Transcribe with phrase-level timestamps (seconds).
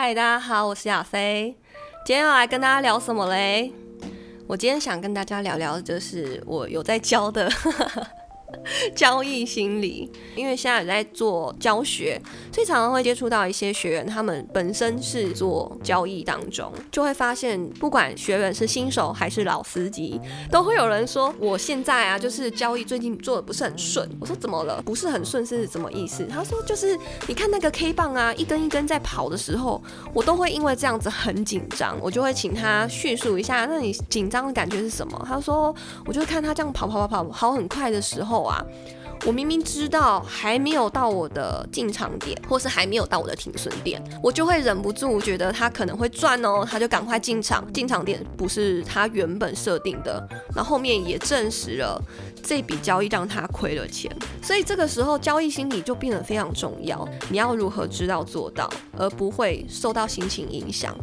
[0.00, 1.56] 嗨，大家好，我是亚飞。
[2.06, 3.72] 今天要来跟大家聊什么嘞？
[4.46, 7.50] 我今天想跟大家聊聊，就是我有在教的。
[8.94, 12.20] 交易心理，因为现在有在做教学，
[12.52, 20.20] 所以常常会接触到一些学员，他们本身是做交易当中，就会发现，不管学员是新手还是老司机，
[20.50, 24.08] 都会有人说，我现在啊，就是交易最近做的不是很顺。
[24.20, 24.82] 我说怎么了？
[24.84, 26.26] 不是很顺是什么意思？
[26.26, 35.22] 他说就是你看那个 K 棒啊，一根一根在跑的时候，我都会因为这样子很紧张，我就会请他叙述一下，那你紧张的感觉是什么？
[35.26, 35.74] 他说，
[36.06, 38.64] 我就看他这样跑跑跑跑跑很快的时候啊。
[39.26, 47.66] 我明明知道还没有到我的进场点，或是还没有到我的停损点，我就会忍不住觉得他可能会赚哦，他就赶快进场。
[47.72, 50.24] 进场点不是他原本设定的，
[50.54, 52.00] 然后后面也证实了
[52.44, 54.08] 这笔交易让他亏了钱。
[54.40, 57.06] 所以这个时候交易心理就变得非常重要。
[57.28, 60.96] 你要如何知道做到，而不会受到心情影响？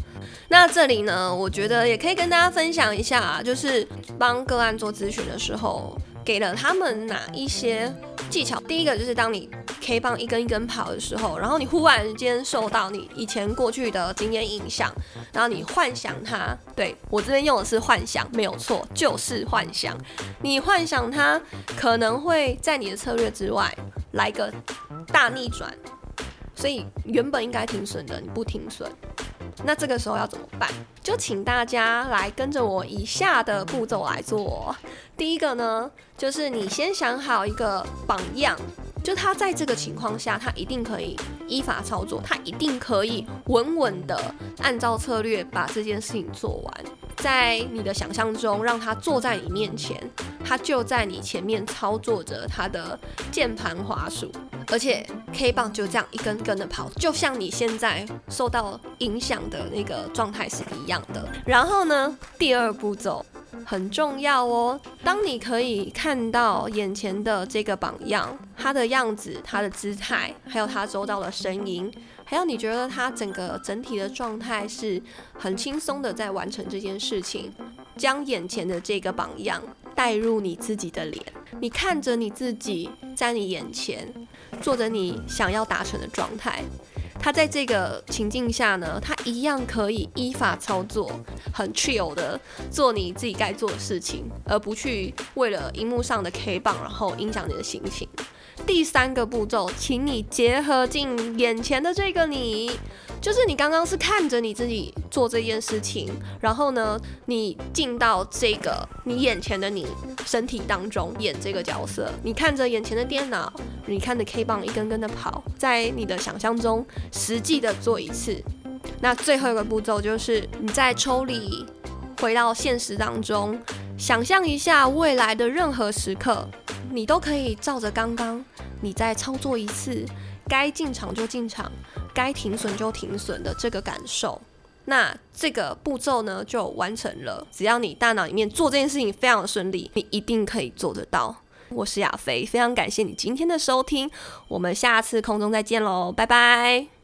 [0.47, 3.85] 那这里呢，我觉得也可以跟大家分享一下，就是
[4.17, 5.97] 帮个案做咨询的时候。
[6.25, 7.93] 给了他们哪一些
[8.29, 8.59] 技巧？
[8.61, 9.47] 第一个就是当你
[9.79, 14.91] K 棒一根一根跑的时候，然后你忽然间受到你以前过去的经验影响，
[15.31, 19.95] 然后你幻想它，对我这边用的是幻想，没有错，就是幻想。
[20.41, 21.39] 你幻想它
[21.77, 23.71] 可能会在你的策略之外
[24.13, 24.51] 来个
[25.07, 25.71] 大逆转，
[26.55, 28.91] 所以原本应该停损的你不停损。
[29.63, 30.69] 那这个时候要怎么办？
[31.01, 34.75] 就请大家来跟着我以下的步骤来做。
[35.15, 38.57] 第一个呢，就是你先想好一个榜样，
[39.03, 41.17] 就他在这个情况下，他一定可以
[41.47, 44.19] 依法操作，他一定可以稳稳的
[44.61, 46.85] 按照策略把这件事情做完。
[47.17, 49.97] 在你的想象中，让他坐在你面前，
[50.43, 52.99] 他就在你前面操作着他的
[53.31, 54.29] 键盘滑鼠。
[54.71, 61.27] 而且 K 棒就这样一根根的跑，就像你现在受到影响的那个状态是一样的。
[61.45, 63.25] 然后呢，第二步骤
[63.65, 64.79] 很重要哦。
[65.03, 71.91] 当你可以看到眼前的这个榜样，他的样子、他的姿态，还有他周遭的声音，
[72.23, 75.01] 还有你觉得他整个整体的状态是
[75.37, 77.53] 很轻松的在完成这件事情，
[77.95, 79.61] 将眼前的这个榜样
[79.93, 81.23] 带入你自己的脸，
[81.61, 84.11] 你看着你自己在你眼前。
[84.61, 86.63] 做着你想要达成的状态，
[87.19, 91.11] 他在这个情境下呢，他一样可以依法操作，
[91.53, 92.39] 很 chill 的
[92.71, 98.07] 做你自己该做的事情，而不去为了荧幕上的 K 棒，然后影响你的心情。
[98.65, 102.71] 第三个步骤，请你结合进眼前的这个你。
[103.21, 109.87] 就是你刚刚是看着你自己做这件事情，然后呢，你进到这个你眼前的你
[110.27, 113.51] 身体当中演这个角色，你看着眼前的电脑，
[113.87, 118.39] 你看着 K 棒一根根的跑，在你的想象中实际的做一次。
[119.01, 121.65] 那最后一个步骤就是你再抽离，
[122.21, 123.59] 回到现实当中，
[123.97, 126.47] 想象一下未来的任何时刻，
[126.91, 128.43] 你都可以照着刚刚
[128.81, 130.05] 你再操作一次，
[130.47, 131.71] 该进场就进场。
[132.13, 134.41] 该停损就停损的这个感受，
[134.85, 137.45] 那这个步骤呢就完成了。
[137.51, 141.35] 只要你大脑里面做这件事情非常的顺利，你一定可以做得到。
[141.67, 144.09] 我是亚飞，非常感谢你今天的收听，
[144.47, 146.94] 我们下次空中再见喽，拜拜。